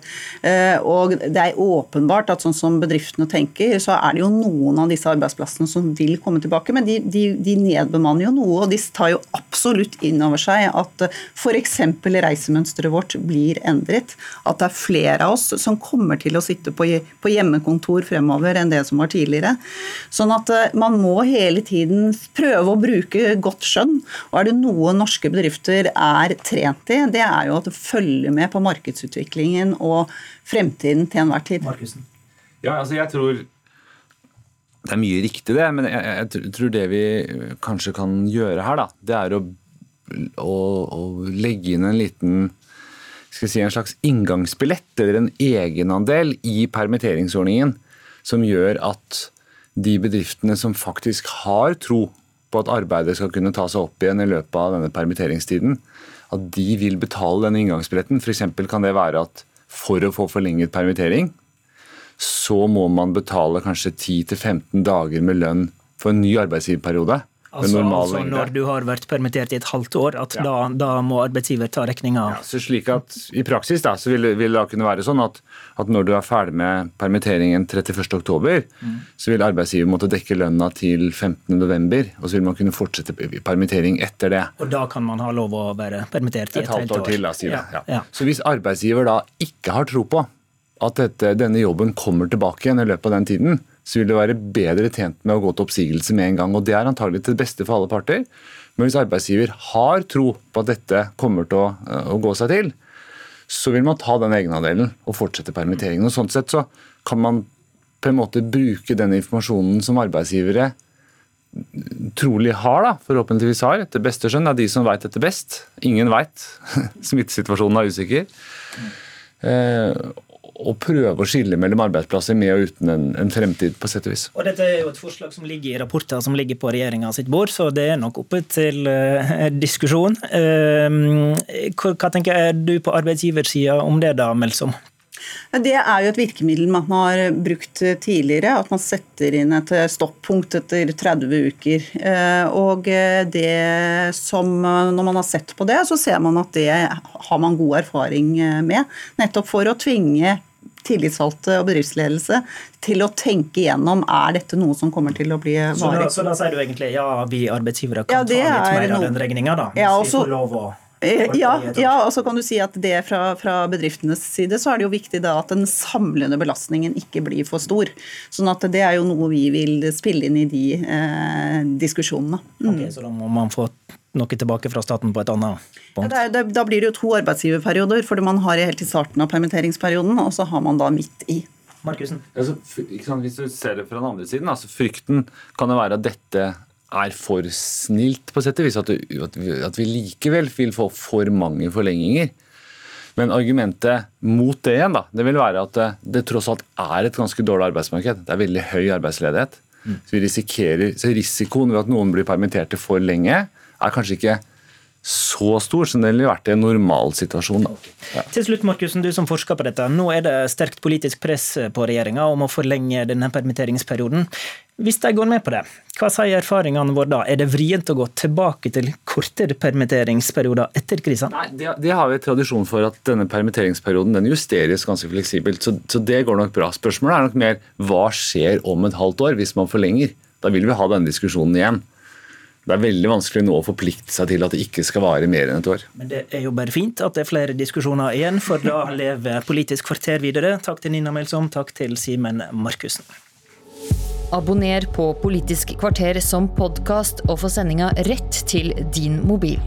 Eh, 0.45 0.77
og 0.85 1.15
Det 1.17 1.41
er 1.41 1.57
åpenbart 1.57 2.29
at 2.29 2.45
sånn 2.45 2.53
som 2.53 2.77
bedriftene 2.83 3.25
tenker, 3.25 3.79
så 3.81 3.97
er 3.97 4.19
det 4.19 4.21
jo 4.21 4.29
noen 4.35 4.83
av 4.83 4.93
disse 4.93 5.09
arbeidsplassene 5.09 5.71
som 5.71 5.89
vil 5.97 6.21
komme 6.21 6.45
tilbake, 6.45 6.77
men 6.77 6.85
de, 6.85 6.99
de, 7.01 7.25
de 7.41 7.57
nedbemanner 7.57 8.29
jo 8.29 8.35
noe. 8.37 8.61
Og 8.67 8.75
de 8.75 8.81
tar 8.93 9.15
jo 9.15 9.23
absolutt 9.33 9.97
inn 10.05 10.21
over 10.21 10.37
seg 10.37 10.77
at 10.77 11.07
f.eks. 11.09 11.81
reisemønsteret 12.05 12.93
vårt 12.93 13.17
blir 13.25 13.63
endret. 13.65 14.13
At 14.45 14.61
det 14.61 14.69
er 14.69 14.77
flere 14.77 15.25
av 15.25 15.39
oss 15.39 15.57
som 15.57 15.81
kommer 15.81 16.21
til 16.21 16.37
å 16.37 16.45
sitte 16.45 16.69
på, 16.69 16.85
på 17.25 17.33
hjemmekontor 17.33 18.05
fremover 18.05 18.61
enn 18.61 18.77
det 18.77 18.85
som 18.91 19.01
var 19.01 19.09
tidligere. 19.17 19.57
Sånn 20.13 20.33
at 20.35 20.51
eh, 20.53 20.77
man 20.79 20.99
må 21.03 21.19
hele 21.27 21.63
tiden 21.67 22.13
prøve 22.37 22.73
å 22.73 22.81
bruke 22.81 23.35
godt 23.43 23.67
skjønn. 23.67 23.99
Og 24.31 24.39
er 24.41 24.51
det 24.51 24.57
noe 24.61 24.95
norske 24.97 25.31
bedrifter 25.33 25.91
er 25.93 26.37
trent 26.43 26.95
i, 26.95 27.03
det 27.13 27.25
er 27.25 27.51
jo 27.51 27.59
at 27.59 27.69
det 27.69 27.77
følger 27.77 28.35
med 28.35 28.53
på 28.53 28.63
markedsutviklingen 28.65 29.77
og 29.81 30.13
fremtiden 30.47 31.07
til 31.11 31.27
enhver 31.27 31.45
tid. 31.47 31.67
Markusen. 31.67 32.07
Ja, 32.65 32.79
altså 32.81 32.99
jeg 32.99 33.13
tror 33.13 33.45
det 34.87 34.95
er 34.95 35.03
mye 35.03 35.23
riktig, 35.25 35.55
det. 35.57 35.67
Men 35.75 35.89
jeg, 35.91 36.03
jeg, 36.21 36.53
tror 36.55 36.75
det 36.75 36.85
vi 36.93 37.05
kanskje 37.65 37.95
kan 37.97 38.21
gjøre 38.31 38.63
her, 38.63 38.79
da, 38.79 38.87
det 39.09 39.17
er 39.19 39.35
å, 39.35 39.43
å, 40.43 40.55
å 40.95 41.01
legge 41.27 41.75
inn 41.75 41.89
en 41.89 41.99
liten 41.99 42.47
skal 43.37 43.51
si, 43.51 43.61
en 43.61 43.73
slags 43.75 43.97
inngangsbillett 44.07 45.03
eller 45.03 45.21
en 45.21 45.31
egenandel 45.43 46.37
i 46.47 46.65
permitteringsordningen 46.73 47.75
som 48.27 48.45
gjør 48.47 48.81
at 48.85 49.27
de 49.77 49.97
bedriftene 50.01 50.57
som 50.57 50.75
faktisk 50.77 51.29
har 51.45 51.77
tro 51.85 52.07
på 52.53 52.63
at 52.63 52.71
arbeidet 52.73 53.19
skal 53.19 53.33
kunne 53.35 53.53
ta 53.55 53.67
seg 53.69 53.89
opp 53.89 54.03
igjen 54.03 54.23
i 54.25 54.29
løpet 54.31 54.57
av 54.61 54.77
denne 54.77 54.93
permitteringstiden, 54.95 55.77
at 56.33 56.47
de 56.57 56.69
vil 56.81 56.97
betale 57.01 57.45
denne 57.45 57.61
inngangsbilletten. 57.63 58.23
F.eks. 58.23 58.43
kan 58.71 58.87
det 58.87 58.95
være 58.97 59.27
at 59.27 59.45
for 59.67 60.03
å 60.03 60.13
få 60.15 60.29
forlenget 60.31 60.73
permittering, 60.75 61.31
så 62.17 62.65
må 62.71 62.87
man 62.89 63.13
betale 63.17 63.61
kanskje 63.65 63.93
10-15 63.93 64.87
dager 64.87 65.25
med 65.25 65.43
lønn 65.43 65.67
for 66.01 66.15
en 66.15 66.23
ny 66.25 66.33
arbeidsgiverperiode. 66.41 67.21
Altså, 67.57 67.81
altså, 67.83 68.21
når 68.29 68.51
du 68.55 68.61
har 68.69 68.87
vært 68.89 69.07
permittert 69.11 69.53
i 69.55 69.59
et 69.59 69.67
halvt 69.71 69.97
år, 69.99 70.19
at 70.21 70.37
ja. 70.39 70.45
da, 70.45 70.55
da, 70.77 70.91
må 71.05 71.21
arbeidsgiver 71.25 71.71
ta 71.73 71.87
regninga? 71.89 72.25
Ja, 72.37 72.43
så 72.45 72.61
slik 72.63 72.91
at 72.93 73.17
I 73.37 73.45
praksis 73.47 73.85
da, 73.85 73.95
så 74.01 74.13
vil, 74.13 74.29
vil 74.39 74.53
det 74.53 74.61
da 74.61 74.67
kunne 74.71 74.87
være 74.89 75.05
sånn 75.07 75.23
at, 75.25 75.41
at, 75.81 75.91
når 75.93 76.09
du 76.09 76.13
er 76.19 76.27
ferdig 76.27 76.57
med 76.61 76.93
permitteringen 77.01 77.67
31.10, 77.67 78.69
mm. 78.81 78.97
så 79.17 79.33
vil 79.33 79.47
arbeidsgiver 79.47 79.91
måtte 79.91 80.11
dekke 80.13 80.39
lønna 80.39 80.71
til 80.77 81.09
15.11, 81.11 82.15
og 82.21 82.29
så 82.29 82.39
vil 82.39 82.47
man 82.51 82.59
kunne 82.59 82.77
fortsette 82.77 83.17
permittering 83.17 84.01
etter 84.05 84.33
det. 84.33 84.45
Og 84.61 84.73
da 84.73 84.85
kan 84.91 85.07
man 85.07 85.23
ha 85.25 85.33
lov 85.35 85.57
å 85.57 85.67
være 85.79 86.05
permittert 86.13 86.57
i 86.57 86.63
et, 86.63 86.67
et 86.67 86.75
halvt 86.75 86.99
år? 86.99 87.07
til, 87.11 87.29
da, 87.29 87.35
sier 87.37 87.57
ja. 87.57 87.85
ja. 87.89 88.03
Så 88.15 88.27
hvis 88.29 88.43
arbeidsgiver 88.47 89.09
da 89.09 89.21
ikke 89.43 89.77
har 89.77 89.89
tro 89.89 90.05
på 90.09 90.27
at 90.85 90.99
dette, 91.01 91.33
denne 91.41 91.61
jobben 91.63 91.95
kommer 91.97 92.29
tilbake 92.29 92.69
igjen 92.69 92.83
i 92.83 92.89
løpet 92.89 93.09
av 93.09 93.17
den 93.17 93.29
tiden, 93.31 93.61
så 93.87 94.01
vil 94.01 94.09
det 94.11 94.19
være 94.19 94.35
bedre 94.35 94.91
tjent 94.91 95.19
med 95.23 95.37
å 95.37 95.43
gå 95.45 95.53
til 95.55 95.67
oppsigelse 95.69 96.15
med 96.19 96.33
en 96.33 96.39
gang. 96.41 96.55
og 96.59 96.65
Det 96.67 96.75
er 96.75 96.89
antagelig 96.91 97.23
til 97.23 97.37
det 97.37 97.43
beste 97.45 97.67
for 97.67 97.79
alle 97.79 97.91
parter. 97.91 98.25
Men 98.77 98.89
hvis 98.89 98.99
arbeidsgiver 98.99 99.53
har 99.73 100.03
tro 100.11 100.33
på 100.35 100.65
at 100.65 100.73
dette 100.73 101.03
kommer 101.21 101.47
til 101.47 101.63
å, 101.63 101.69
eh, 101.87 102.11
å 102.11 102.19
gå 102.21 102.35
seg 102.35 102.51
til, 102.51 102.73
så 103.47 103.71
vil 103.71 103.87
man 103.87 103.97
ta 103.97 104.19
den 104.19 104.35
egenandelen 104.35 104.91
og 105.07 105.15
fortsette 105.15 105.55
permitteringen. 105.55 106.05
Og 106.05 106.13
Sånn 106.13 106.31
sett 106.31 106.51
så 106.51 106.67
kan 107.07 107.23
man 107.23 107.45
på 108.03 108.11
en 108.11 108.19
måte 108.19 108.43
bruke 108.43 108.97
den 108.99 109.15
informasjonen 109.15 109.83
som 109.83 110.03
arbeidsgivere 110.03 110.75
trolig 112.19 112.53
har, 112.53 112.83
da, 112.85 112.93
forhåpentligvis 113.07 113.63
har, 113.65 113.81
etter 113.87 114.03
beste 114.05 114.29
skjønn. 114.29 114.51
Er 114.51 114.59
de 114.59 114.67
som 114.69 114.85
veit 114.85 115.07
dette 115.07 115.23
best. 115.23 115.63
Ingen 115.87 116.11
veit. 116.13 116.35
Smittesituasjonen 117.09 117.81
er 117.81 117.91
usikker. 117.93 118.27
Å 120.57 120.73
prøve 120.81 121.21
å 121.21 121.29
skille 121.29 121.59
mellom 121.61 121.83
arbeidsplasser 121.85 122.37
med 122.39 122.55
og 122.55 122.71
uten 122.71 122.93
en, 122.93 123.07
en, 123.21 123.33
fremtid, 123.33 123.77
på 123.77 123.91
sett 123.93 124.09
og 124.09 124.15
vis. 124.15 124.27
Og 124.33 124.47
Dette 124.49 124.65
er 124.65 124.81
jo 124.81 124.91
et 124.93 125.01
forslag 125.01 125.35
som 125.35 125.45
ligger 125.49 125.75
i 125.75 125.81
rapporter 125.83 126.23
som 126.25 126.37
ligger 126.39 126.57
på 126.61 126.73
regjeringa 126.73 127.13
sitt 127.13 127.29
bord, 127.33 127.53
så 127.53 127.69
det 127.75 127.91
er 127.93 128.01
nok 128.01 128.23
oppe 128.25 128.41
til 128.49 128.89
uh, 128.89 129.47
diskusjon. 129.53 130.17
Uh, 130.33 131.37
hva 131.77 132.13
tenker 132.13 132.57
du 132.57 132.79
på 132.81 132.95
arbeidsgiversida 132.97 133.83
om 133.85 134.01
det, 134.01 134.17
da, 134.21 134.33
Melsom? 134.37 134.73
Det 135.57 135.73
er 135.79 136.05
jo 136.05 136.11
et 136.11 136.19
virkemiddel 136.21 136.69
man 136.71 136.87
har 136.91 137.21
brukt 137.33 137.81
tidligere. 137.81 138.57
At 138.61 138.71
man 138.73 138.81
setter 138.83 139.35
inn 139.39 139.55
et 139.57 139.73
stoppunkt 139.93 140.59
etter 140.59 140.93
30 140.93 141.47
uker. 141.51 141.87
Eh, 141.97 142.45
og 142.53 142.89
det 143.33 144.15
som, 144.17 144.51
Når 144.63 145.07
man 145.09 145.17
har 145.17 145.27
sett 145.27 145.55
på 145.57 145.67
det, 145.69 145.81
så 145.89 145.99
ser 146.01 146.21
man 146.23 146.39
at 146.43 146.53
det 146.57 146.69
har 146.69 147.41
man 147.43 147.57
god 147.59 147.81
erfaring 147.83 148.35
med. 148.67 148.85
Nettopp 149.21 149.49
for 149.49 149.69
å 149.71 149.79
tvinge 149.79 150.39
tillitsvalgte 150.87 151.59
og 151.61 151.69
bedriftsledelse 151.69 152.41
til 152.85 153.05
å 153.05 153.11
tenke 153.17 153.65
igjennom 153.65 154.05
er 154.07 154.39
dette 154.39 154.59
noe 154.59 154.77
som 154.79 154.93
kommer 154.95 155.15
til 155.17 155.35
å 155.35 155.41
bli 155.43 155.57
varig. 155.59 155.79
Så 155.81 155.93
da, 155.93 156.09
så 156.13 156.27
da 156.27 156.35
sier 156.39 156.55
du 156.55 156.63
egentlig 156.63 156.93
ja, 156.95 157.07
vi 157.31 157.47
arbeidsgivere 157.53 158.07
kan 158.07 158.23
ja, 158.23 158.25
ta 158.25 158.33
litt 158.33 158.81
mer 158.81 158.91
noe, 158.91 158.99
av 158.99 159.07
den 159.09 159.23
regninga, 159.23 159.57
da? 159.59 159.71
Ja, 159.79 159.93
også, 159.99 160.23
eh, 161.05 161.27
ja, 161.39 161.53
ja, 161.77 161.95
og 162.05 162.13
så 162.15 162.23
kan 162.27 162.39
du 162.39 162.45
si 162.47 162.61
at 162.63 162.77
det 162.83 162.95
fra, 163.09 163.35
fra, 163.41 163.59
bedriftenes 163.73 164.23
side 164.23 164.61
så 164.63 164.73
er 164.73 164.81
det 164.81 164.87
jo 164.87 164.95
viktig 164.95 165.21
da 165.25 165.37
at 165.41 165.53
den 165.55 165.67
samlende 165.71 166.39
belastningen 166.41 166.97
ikke 166.99 167.25
blir 167.27 167.49
for 167.49 167.63
stor. 167.63 167.91
Sånn 168.33 168.51
at 168.53 168.65
det 168.73 168.85
er 168.87 168.99
jo 169.01 169.07
noe 169.09 169.31
vi 169.33 169.47
vil 169.55 169.87
spille 169.97 170.31
inn 170.31 170.41
i 170.45 170.49
de 170.51 170.67
eh, 170.81 171.61
diskusjonene. 171.83 172.41
Mm. 172.63 172.73
Okay, 172.75 172.91
så 172.95 173.05
da 173.07 173.13
må 173.13 173.31
man 173.33 173.53
få 173.53 173.69
noe 174.19 174.39
tilbake 174.39 174.71
fra 174.73 174.83
staten 174.85 175.13
på 175.15 175.23
et 175.23 175.33
annet 175.33 175.67
punkt? 175.97 176.13
Ja, 176.13 176.29
det 176.33 176.43
er, 176.43 176.53
da 176.57 176.65
blir 176.69 176.83
det 176.83 176.91
jo 176.91 176.97
to 177.01 177.13
arbeidsgiverperioder, 177.19 178.05
for 178.07 178.21
man 178.25 178.41
har 178.45 178.63
helt 178.63 178.83
i 178.83 178.89
starten 178.89 179.25
av 179.25 179.31
permitteringsperioden, 179.33 180.19
og 180.23 180.33
så 180.37 180.49
har 180.49 180.65
man 180.65 180.81
da 180.81 180.91
midt 180.95 181.27
i. 181.33 181.43
Markusen? 181.87 182.23
Altså, 182.35 182.57
hvis 182.67 183.37
du 183.39 183.47
ser 183.53 183.77
det 183.79 183.87
fra 183.87 184.01
den 184.01 184.09
andre 184.09 184.27
siden, 184.27 184.49
altså 184.51 184.71
frykten 184.71 185.27
kan 185.59 185.71
jo 185.71 185.79
være 185.79 185.99
at 186.01 186.07
dette 186.07 186.49
er 186.97 187.15
for 187.15 187.47
snilt, 187.55 188.33
på 188.35 188.43
sett 188.45 188.59
og 188.63 188.67
vis. 188.69 188.79
At, 188.79 188.91
at, 188.91 189.79
vi 189.79 189.87
likevel 189.87 190.51
vil 190.55 190.75
få 190.75 190.89
for 190.95 191.31
mange 191.35 191.71
forlenginger. 191.75 192.33
Men 193.17 193.33
argumentet 193.33 194.11
mot 194.29 194.59
det 194.67 194.77
igjen 194.77 194.97
da, 194.97 195.07
det 195.09 195.25
vil 195.25 195.39
være 195.41 195.63
at 195.65 195.77
det, 195.77 195.87
det 196.17 196.27
tross 196.29 196.51
alt 196.53 196.65
er 196.83 197.09
et 197.09 197.17
ganske 197.17 197.47
dårlig 197.49 197.71
arbeidsmarked. 197.71 198.27
Det 198.27 198.35
er 198.35 198.43
veldig 198.43 198.65
høy 198.75 198.91
arbeidsledighet. 198.99 199.57
Mm. 199.87 199.97
Så, 200.03 200.11
vi 200.13 200.23
risikerer, 200.25 200.97
så 200.99 201.13
risikoen 201.15 201.73
ved 201.73 201.85
at 201.85 201.91
noen 201.91 202.13
blir 202.15 202.27
permitterte 202.29 202.79
for 202.81 203.03
lenge, 203.03 203.47
er 203.81 203.95
kanskje 203.95 204.19
ikke 204.19 204.39
så 205.07 205.61
stor 205.63 205.87
som 205.87 206.03
den 206.03 206.17
ville 206.17 206.27
vært 206.27 206.49
i 206.51 206.55
en 206.57 206.65
normalsituasjon. 206.65 207.69
Ja. 208.17 208.25
Til 208.35 208.49
slutt, 208.49 208.65
Markusen, 208.67 209.05
du 209.05 209.13
som 209.15 209.29
forsker 209.31 209.55
på 209.55 209.63
dette. 209.69 209.87
Nå 209.93 210.09
er 210.11 210.25
det 210.27 210.35
sterkt 210.51 210.81
politisk 210.83 211.21
press 211.23 211.53
på 211.75 211.87
regjeringa 211.87 212.25
om 212.27 212.43
å 212.43 212.51
forlenge 212.51 213.05
denne 213.07 213.29
permitteringsperioden. 213.31 214.27
Hvis 214.83 214.99
de 215.01 215.13
går 215.15 215.31
med 215.31 215.45
på 215.47 215.55
det, 215.55 215.63
hva 215.97 216.11
sier 216.13 216.41
erfaringene 216.41 216.93
våre 216.97 217.09
da? 217.09 217.23
Er 217.31 217.39
det 217.39 217.47
vrient 217.55 217.89
å 217.89 217.97
gå 217.97 218.11
tilbake 218.19 218.75
til 218.75 218.91
kortere 219.09 219.55
permitteringsperioder 219.57 220.75
etter 220.77 221.01
krisa? 221.07 221.31
Nei, 221.33 221.47
det, 221.55 221.71
det, 221.81 221.95
har 221.97 222.11
vi 222.11 222.19
tradisjon 222.27 222.67
for 222.69 222.85
at 222.91 222.99
denne 223.07 223.25
permitteringsperioden 223.31 224.19
den 224.19 224.27
justeres 224.29 224.85
ganske 224.91 225.09
fleksibelt. 225.15 225.63
Så, 225.63 225.79
så, 225.87 226.03
det 226.03 226.25
går 226.27 226.43
nok 226.43 226.53
bra. 226.59 226.73
Spørsmålet 226.75 227.15
er 227.15 227.29
nok 227.29 227.43
mer 227.47 227.63
hva 227.89 228.09
skjer 228.11 228.59
om 228.67 228.91
et 228.91 228.99
halvt 228.99 229.29
år 229.31 229.39
hvis 229.39 229.55
man 229.57 229.71
forlenger? 229.71 230.19
Da 230.45 230.51
vil 230.53 230.67
vi 230.67 230.77
ha 230.77 230.91
denne 230.91 231.09
diskusjonen 231.09 231.57
igjen. 231.57 231.81
Det 232.67 232.75
er 232.75 232.81
veldig 232.83 233.11
vanskelig 233.13 233.45
nå 233.47 233.53
å 233.55 233.63
forplikte 233.63 234.11
seg 234.11 234.33
til 234.33 234.43
at 234.43 234.51
det 234.51 234.59
ikke 234.65 234.83
skal 234.83 235.05
vare 235.05 235.29
mer 235.31 235.53
enn 235.53 235.61
et 235.63 235.69
år. 235.71 235.85
Men 235.95 236.09
det 236.11 236.25
er 236.35 236.41
jo 236.49 236.51
bare 236.51 236.73
fint 236.75 236.99
at 236.99 237.15
det 237.15 237.23
er 237.23 237.29
flere 237.29 237.55
diskusjoner 237.55 238.17
igjen, 238.19 238.41
for 238.43 238.59
da 238.59 238.81
lever 238.91 239.45
Politisk 239.47 239.87
kvarter 239.87 240.19
videre. 240.25 240.57
Takk 240.59 240.81
til 240.83 240.97
Nina 240.97 241.13
Melsom, 241.15 241.47
takk 241.55 241.71
til 241.79 241.95
Simen 242.01 242.43
Markussen. 242.51 243.07
Abonner 244.35 244.83
på 244.91 245.13
Politisk 245.23 245.77
kvarter 245.79 246.19
som 246.19 246.49
podkast, 246.57 247.23
og 247.31 247.39
få 247.45 247.53
sendinga 247.55 247.93
rett 248.09 248.41
til 248.51 248.73
din 248.91 249.21
mobil. 249.29 249.63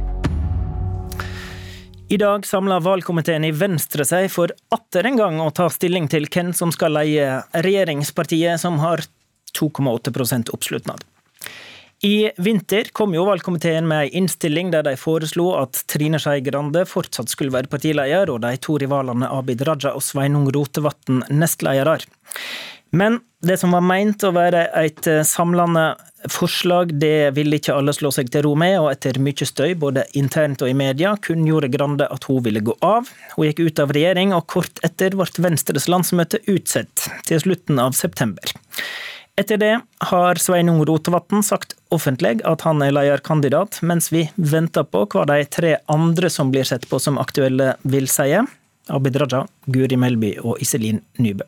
I 2.12 2.20
dag 2.20 2.44
samler 2.44 2.84
valgkomiteen 2.84 3.48
i 3.48 3.53
Venstre 3.56 4.03
seg 4.03 4.27
for 4.34 4.51
atter 4.75 5.08
en 5.08 5.22
gang 5.22 5.39
å 5.39 5.53
ta 5.56 5.70
stilling 5.72 6.12
til 6.12 6.27
hvem 6.27 6.51
som 6.58 6.75
skal 6.75 6.98
leie 7.00 7.46
regjeringspartiet, 7.56 8.60
som 8.60 8.82
har 8.84 9.06
2,8% 9.56 10.51
oppslutnad. 10.51 11.08
I 12.01 12.32
vinter 12.38 12.88
kom 12.96 13.12
jo 13.12 13.25
valgkomiteen 13.27 13.88
med 13.88 14.06
ei 14.06 14.12
innstilling 14.22 14.70
der 14.72 14.86
de 14.88 14.96
foreslo 14.96 15.50
at 15.60 15.82
Trine 15.91 16.20
Skei 16.22 16.39
Grande 16.46 16.86
fortsatt 16.88 17.32
skulle 17.32 17.51
være 17.51 17.68
partileder, 17.68 18.32
og 18.32 18.39
de 18.46 18.53
to 18.63 18.77
rivalene 18.79 19.27
Abid 19.27 19.65
Raja 19.68 19.91
og 19.91 20.06
Sveinung 20.06 20.48
Rotevatn 20.56 21.25
nestledere. 21.27 22.00
Men 22.96 23.20
det 23.44 23.60
som 23.60 23.75
var 23.75 23.84
meint 23.84 24.24
å 24.24 24.32
være 24.34 24.70
et 24.79 25.10
samlende 25.27 25.91
forslag, 26.32 26.96
det 27.00 27.36
ville 27.36 27.60
ikke 27.60 27.75
alle 27.75 27.94
slå 27.96 28.13
seg 28.15 28.32
til 28.32 28.48
ro 28.48 28.56
med, 28.60 28.77
og 28.79 28.89
etter 28.94 29.20
mye 29.24 29.48
støy, 29.48 29.75
både 29.79 30.08
internt 30.20 30.63
og 30.63 30.72
i 30.72 30.79
media, 30.79 31.13
kunngjorde 31.20 31.70
Grande 31.75 32.08
at 32.08 32.25
hun 32.32 32.41
ville 32.48 32.63
gå 32.63 32.75
av. 32.79 33.12
Hun 33.36 33.51
gikk 33.51 33.62
ut 33.68 33.84
av 33.84 33.94
regjering, 33.96 34.34
og 34.36 34.48
kort 34.51 34.79
etter 34.88 35.20
ble 35.20 35.27
Venstres 35.44 35.91
landsmøte 35.91 36.41
utsatt 36.48 37.10
til 37.27 37.44
slutten 37.44 37.79
av 37.84 37.96
september. 38.00 38.56
Etter 39.39 39.58
det 39.58 39.79
har 39.98 40.36
Sveinung 40.36 40.81
Rotevatn 40.86 41.39
sagt 41.48 41.77
offentlig 41.96 42.41
at 42.43 42.65
han 42.67 42.81
er 42.84 42.91
lederkandidat, 42.91 43.77
mens 43.88 44.10
vi 44.12 44.25
venter 44.36 44.84
på 44.84 45.05
hva 45.13 45.24
de 45.29 45.46
tre 45.48 45.77
andre 45.88 46.27
som 46.34 46.51
blir 46.51 46.67
sett 46.67 46.89
på 46.89 47.00
som 47.00 47.15
aktuelle, 47.22 47.77
vil 47.88 48.10
si. 48.12 48.34
Abid 48.91 49.19
Raja, 49.22 49.46
Guri 49.63 49.96
Melby 50.01 50.34
og 50.43 50.60
Iselin 50.60 51.00
Nybø. 51.24 51.48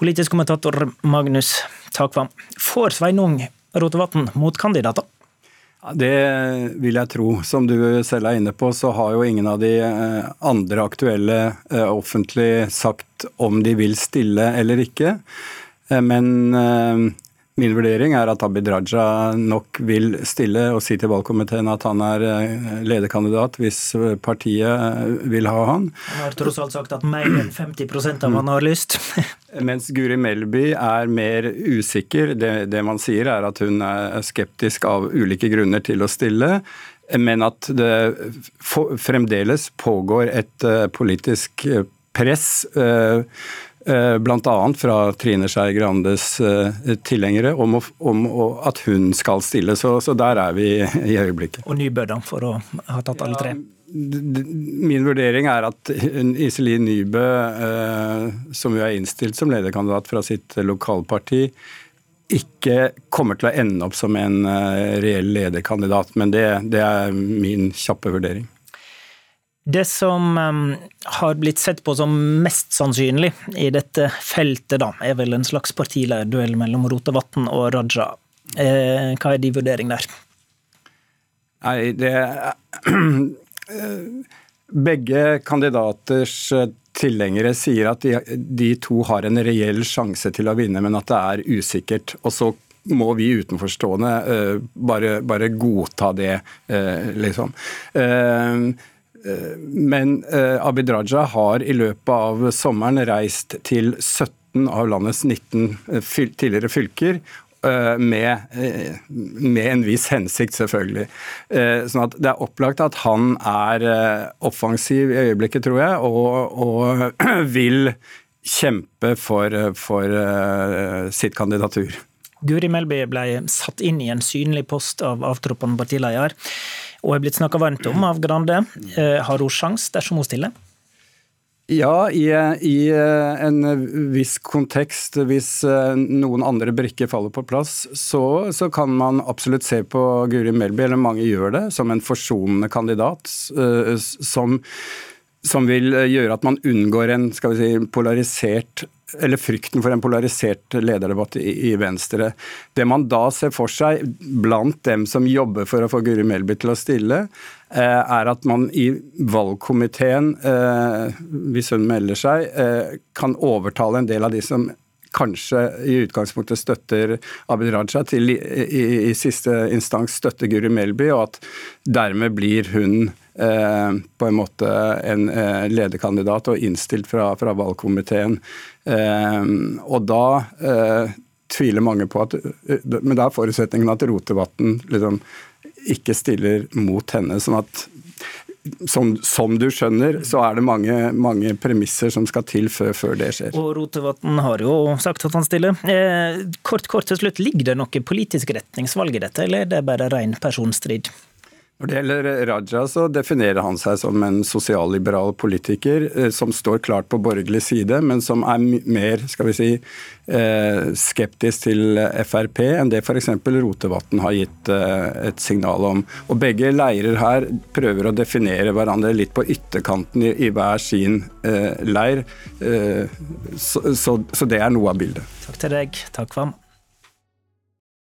Politisk 0.00 0.34
kommentator 0.34 0.88
Magnus 1.06 1.54
Takvam, 1.94 2.32
får 2.58 2.98
Sveinung 2.98 3.38
Rotevatn 3.78 4.32
motkandidater? 4.34 5.06
Det 5.94 6.12
vil 6.82 6.98
jeg 6.98 7.14
tro. 7.14 7.30
Som 7.46 7.70
du 7.70 7.76
selv 8.02 8.26
er 8.26 8.42
inne 8.42 8.50
på, 8.50 8.74
så 8.74 8.90
har 8.98 9.14
jo 9.14 9.22
ingen 9.22 9.46
av 9.46 9.62
de 9.62 9.76
eh, 9.86 10.28
andre 10.50 10.82
aktuelle 10.90 11.40
eh, 11.70 11.86
offentlig 11.86 12.72
sagt 12.74 13.30
om 13.38 13.62
de 13.62 13.78
vil 13.78 13.94
stille 13.98 14.50
eller 14.58 14.82
ikke. 14.82 15.20
Eh, 15.92 16.00
men 16.00 16.54
eh, 16.54 17.12
min 17.54 17.74
vurdering 17.76 18.14
er 18.16 18.30
at 18.32 18.42
Abid 18.46 18.68
Raja 18.72 19.04
nok 19.36 19.82
vil 19.84 20.16
stille 20.28 20.70
og 20.72 20.80
si 20.84 20.96
til 21.00 21.10
valgkomiteen 21.12 21.68
at 21.68 21.84
han 21.88 22.00
er 22.04 22.24
eh, 22.24 22.70
lederkandidat 22.88 23.58
hvis 23.60 23.80
partiet 24.24 25.26
vil 25.32 25.50
ha 25.50 25.66
han. 25.68 25.90
Han 26.08 26.24
har 26.26 26.38
tross 26.38 26.60
alt 26.62 26.76
sagt 26.76 26.94
at 26.96 27.04
mer 27.04 27.28
enn 27.28 27.52
50% 27.52 28.24
av 28.28 28.38
han 28.40 28.52
har 28.54 28.64
lyst. 28.64 28.96
Mens 29.68 29.90
Guri 29.92 30.16
Melby 30.16 30.70
er 30.72 31.12
mer 31.12 31.50
usikker. 31.52 32.34
Det, 32.40 32.54
det, 32.72 32.86
man 32.86 33.02
sier 33.02 33.28
er 33.34 33.48
at 33.48 33.60
hun 33.64 33.84
er 33.84 34.22
skeptisk 34.24 34.88
av 34.88 35.10
ulike 35.12 35.52
grunner 35.52 35.84
til 35.84 36.02
å 36.02 36.10
stille. 36.10 36.62
Men 37.20 37.44
at 37.44 37.66
det 37.76 37.92
fremdeles 38.62 39.66
pågår 39.76 40.30
et 40.32 40.64
politisk 40.96 41.66
press 42.16 42.46
Bl.a. 43.84 44.72
fra 44.76 45.12
Trine 45.12 45.48
Skei 45.48 45.72
Grandes 45.72 46.40
eh, 46.40 46.96
tilhengere 47.02 47.54
om, 47.54 47.80
om, 47.98 48.26
at 48.62 48.78
hun 48.86 49.12
skal 49.14 49.42
stille. 49.42 49.76
Så, 49.76 50.00
så, 50.00 50.14
der 50.14 50.38
er 50.38 50.56
vi 50.56 50.68
i 50.82 51.18
øyeblikket. 51.18 51.66
Og 51.66 51.78
Nybø, 51.78 52.06
da, 52.08 52.20
for 52.24 52.46
å 52.46 52.52
ha 52.62 53.02
tatt 53.02 53.24
alle 53.26 53.38
tre? 53.40 53.54
Min 53.92 55.04
vurdering 55.04 55.50
er 55.52 55.66
at 55.68 55.90
Iselin 55.92 56.86
Nybø, 56.86 57.26
eh, 57.66 58.26
som 58.56 58.78
jo 58.78 58.86
er 58.86 58.96
innstilt 58.96 59.36
som 59.38 59.52
lederkandidat 59.52 60.08
fra 60.08 60.22
sitt 60.24 60.56
lokalparti, 60.62 61.48
ikke 62.32 62.92
kommer 63.12 63.36
til 63.36 63.50
å 63.50 63.56
ende 63.60 63.84
opp 63.84 63.96
som 63.98 64.16
en 64.16 64.38
reell 65.02 65.34
lederkandidat. 65.34 66.14
Men 66.16 66.30
det, 66.32 66.46
det 66.72 66.80
er 66.80 67.12
min 67.12 67.68
kjappe 67.76 68.14
vurdering. 68.14 68.46
Det 69.64 69.84
som 69.84 70.34
har 71.04 71.34
blitt 71.38 71.58
sett 71.58 71.84
på 71.84 71.94
som 71.94 72.14
mest 72.42 72.72
sannsynlig 72.74 73.30
i 73.54 73.70
dette 73.70 74.08
feltet, 74.18 74.80
da, 74.82 74.90
er 75.04 75.14
vel 75.20 75.36
en 75.36 75.46
slags 75.46 75.74
partileierduell 75.78 76.56
mellom 76.58 76.88
Rotevatn 76.90 77.46
og 77.46 77.68
Raja. 77.76 78.08
Eh, 78.58 79.14
hva 79.14 79.34
er 79.36 79.38
de 79.42 79.52
vurdering 79.54 79.92
der? 79.92 80.08
Nei, 81.62 81.92
det 81.94 82.14
Begge 84.72 85.22
kandidaters 85.46 86.36
tilhengere 86.96 87.52
sier 87.56 87.92
at 87.92 88.02
de, 88.02 88.18
de, 88.34 88.74
to 88.82 89.02
har 89.06 89.28
en 89.28 89.38
reell 89.46 89.84
sjanse 89.86 90.32
til 90.34 90.50
å 90.50 90.56
vinne, 90.58 90.82
men 90.82 90.98
at 90.98 91.06
det 91.08 91.20
er 91.20 91.44
usikkert. 91.60 92.16
Og 92.24 92.34
så 92.34 92.50
må 92.90 93.12
vi 93.14 93.30
utenforstående 93.38 94.12
bare, 94.74 95.20
bare, 95.22 95.52
godta 95.54 96.10
det, 96.18 96.32
liksom. 97.14 97.52
Uh, 97.94 98.00
Eh, 98.02 98.88
men 99.24 100.24
eh, 100.24 100.66
Abid 100.66 100.90
Raja 100.90 101.24
har 101.34 101.62
i 101.62 101.74
løpet 101.76 102.12
av 102.14 102.50
sommeren 102.54 103.02
reist 103.08 103.56
til 103.66 103.94
17 103.98 104.68
av 104.68 104.90
landets 104.90 105.22
19 105.24 105.78
eh, 105.92 106.12
tidligere 106.36 106.72
fylker 106.72 107.22
med, 107.62 108.40
med, 109.14 109.66
en 109.70 109.84
viss 109.86 110.08
hensikt, 110.10 110.56
selvfølgelig. 110.58 111.04
Sånn 111.92 112.00
at 112.08 112.16
Det 112.18 112.32
er 112.32 112.40
opplagt 112.42 112.82
at 112.82 112.96
han 113.04 113.36
er 113.38 113.84
offensiv 114.42 115.12
i 115.14 115.20
øyeblikket, 115.28 115.62
tror 115.68 115.78
jeg, 115.78 116.00
og, 116.02 116.58
og 116.58 117.22
vil 117.54 117.92
kjempe 118.42 119.12
for, 119.14 119.54
for 119.78 120.18
sitt 121.14 121.38
kandidatur. 121.38 121.94
Guri 122.42 122.66
Melby 122.66 123.04
ble 123.06 123.26
satt 123.46 123.78
inn 123.78 124.02
i 124.02 124.10
en 124.10 124.22
synlig 124.26 124.66
post 124.72 125.06
av 125.06 125.22
avtroppende 125.22 125.78
partileder 125.78 126.34
og 127.02 127.16
er 127.16 127.22
blitt 127.24 127.38
snakka 127.38 127.60
varmt 127.60 127.86
om 127.90 128.04
av 128.06 128.20
Grande. 128.22 128.62
Eh, 128.96 129.18
har 129.26 129.42
hun 129.42 129.50
sjanse 129.50 129.90
dersom 129.94 130.20
hun 130.20 130.26
stiller? 130.28 130.52
Ja, 131.72 132.10
i, 132.10 132.26
i, 132.66 132.76
eh, 132.90 133.42
en 133.46 133.62
viss 134.12 134.36
kontekst, 134.42 135.16
hvis 135.28 135.62
eh, 135.64 135.94
noen 135.96 136.44
andre 136.46 136.74
brikker 136.74 137.08
faller 137.10 137.32
på 137.32 137.44
plass, 137.48 137.86
så, 137.96 138.24
så, 138.52 138.68
kan 138.70 138.92
man 138.98 139.22
absolutt 139.24 139.66
se 139.66 139.80
på 139.86 140.02
Guri 140.30 140.52
Melby, 140.52 140.84
eller 140.86 141.00
mange 141.00 141.26
gjør 141.26 141.54
det, 141.54 141.64
som 141.74 141.90
en 141.90 142.02
forsonende 142.02 142.70
kandidat. 142.72 143.30
Som, 143.30 144.58
som 145.46 145.70
vil 145.70 145.94
gjøre 145.94 146.34
at 146.34 146.44
man 146.46 146.58
unngår 146.66 147.14
en 147.14 147.30
si, 147.34 147.76
polarisert 147.94 148.86
eller 149.20 149.36
frykten 149.36 149.82
for 149.82 149.92
en 149.92 150.00
polarisert 150.00 150.74
lederdebatt 150.74 151.36
i, 151.36 151.74
Venstre. 151.76 152.32
Det 152.74 152.84
man 152.88 153.08
da 153.10 153.26
ser 153.34 153.52
for 153.54 153.70
seg 153.70 154.04
blant 154.18 154.82
dem 154.86 155.06
som 155.06 155.26
jobber 155.28 155.68
for 155.68 155.84
å 155.84 155.90
få 155.92 156.02
Guri 156.04 156.24
Melby 156.26 156.56
til 156.60 156.72
å 156.72 156.78
stille, 156.78 157.26
eh, 157.70 158.00
er 158.02 158.30
at 158.32 158.44
man 158.48 158.68
i 158.72 158.90
valgkomiteen, 159.18 160.34
eh, 160.44 161.24
hvis 161.54 161.72
hun 161.74 161.86
melder 161.86 162.18
seg, 162.18 162.48
eh, 162.54 162.98
kan 163.14 163.36
overtale 163.36 163.98
en 163.98 164.06
del 164.06 164.24
av 164.24 164.32
de 164.32 164.42
som 164.42 164.70
kanskje 165.12 165.62
i 165.84 165.98
utgangspunktet 166.06 166.58
støtter 166.58 167.18
Abid 167.52 167.72
Raja, 167.74 168.02
til 168.08 168.32
i, 168.32 168.38
i, 168.38 169.10
i 169.10 169.14
siste 169.14 169.68
instans 169.72 170.16
støtter 170.22 170.48
Guri 170.48 170.70
Melby, 170.72 171.10
og 171.12 171.26
at 171.28 171.42
dermed 171.84 172.32
blir 172.38 172.72
hun 172.72 173.12
på 173.32 174.26
en 174.28 174.34
måte 174.36 174.68
en 175.08 175.28
eh, 175.32 175.68
lederkandidat 175.72 176.50
og 176.52 176.58
innstilt 176.58 177.08
fra, 177.08 177.30
fra 177.40 177.54
valgkomiteen. 177.56 178.36
Eh, 178.84 179.46
og 179.86 180.04
da 180.08 180.26
eh, 180.60 181.14
tviler 181.52 181.84
mange 181.84 182.08
på 182.08 182.22
at 182.24 182.36
Men 183.00 183.16
da 183.16 183.26
er 183.26 183.34
forutsetningen 183.34 183.92
at 183.92 184.04
Rotevatn 184.08 184.78
liksom 184.92 185.20
ikke 185.92 186.14
stiller 186.14 186.68
mot 186.78 187.10
henne. 187.16 187.40
sånn 187.42 187.58
at 187.58 187.86
som, 188.86 189.16
som, 189.26 189.56
du 189.58 189.66
skjønner, 189.74 190.20
så 190.26 190.42
er 190.46 190.58
det 190.58 190.62
mange, 190.62 190.96
mange 191.12 191.54
premisser 191.58 192.12
som 192.14 192.26
skal 192.30 192.44
til 192.46 192.68
før, 192.70 192.92
før 192.94 193.16
det 193.18 193.32
skjer. 193.34 193.56
Og 193.58 193.72
Rotevatn 193.78 194.38
har 194.44 194.62
jo 194.62 194.76
sagt 195.02 195.26
at 195.26 195.34
han 195.34 195.46
stiller. 195.46 195.74
Eh, 195.82 196.44
kort, 196.62 196.86
kort 196.90 197.10
til 197.10 197.18
slutt, 197.18 197.42
Ligger 197.42 197.72
det 197.72 197.76
noe 197.80 198.04
politisk 198.06 198.54
retningsvalg 198.54 199.18
i 199.18 199.24
dette, 199.24 199.46
eller 199.46 199.64
er 199.64 199.72
det 199.72 199.82
bare 199.88 200.06
ren 200.12 200.36
personstrid? 200.38 201.10
Når 201.82 201.90
det 201.90 201.96
gjelder 201.96 202.26
Raja, 202.46 202.80
så 202.86 203.08
definerer 203.10 203.58
han 203.66 203.74
seg 203.80 203.96
som 203.98 204.22
en 204.22 204.36
sosialliberal 204.46 205.32
politiker 205.34 206.04
eh, 206.14 206.28
som 206.30 206.52
står 206.54 206.78
klart 206.86 207.08
på 207.10 207.18
borgerlig 207.18 207.58
side, 207.66 207.98
men 208.06 208.22
som 208.22 208.44
er 208.46 208.62
mer 208.86 209.24
skal 209.26 209.48
vi 209.48 209.54
si, 209.58 209.66
eh, 210.30 210.92
skeptisk 210.94 211.66
til 211.66 211.98
Frp 212.22 212.62
enn 212.68 212.94
det 212.94 213.02
f.eks. 213.02 213.32
Rotevatn 213.34 214.22
har 214.22 214.38
gitt 214.38 214.70
eh, 214.70 215.26
et 215.32 215.42
signal 215.42 215.88
om. 215.90 216.06
Og 216.30 216.38
Begge 216.46 216.70
leirer 216.70 217.18
her 217.18 217.50
prøver 217.74 218.12
å 218.12 218.14
definere 218.14 218.70
hverandre 218.78 219.10
litt 219.18 219.34
på 219.34 219.42
ytterkanten 219.42 220.30
i, 220.30 220.52
hver 220.54 220.78
sin 220.78 221.24
leir. 221.82 222.22
Så 223.58 224.46
det 224.46 224.62
er 224.62 224.70
noe 224.70 224.94
av 224.94 225.02
bildet. 225.02 225.38
Takk 225.48 225.64
til 225.66 225.80
deg. 225.80 226.04
Takk, 226.14 226.30
Kvam. 226.30 226.60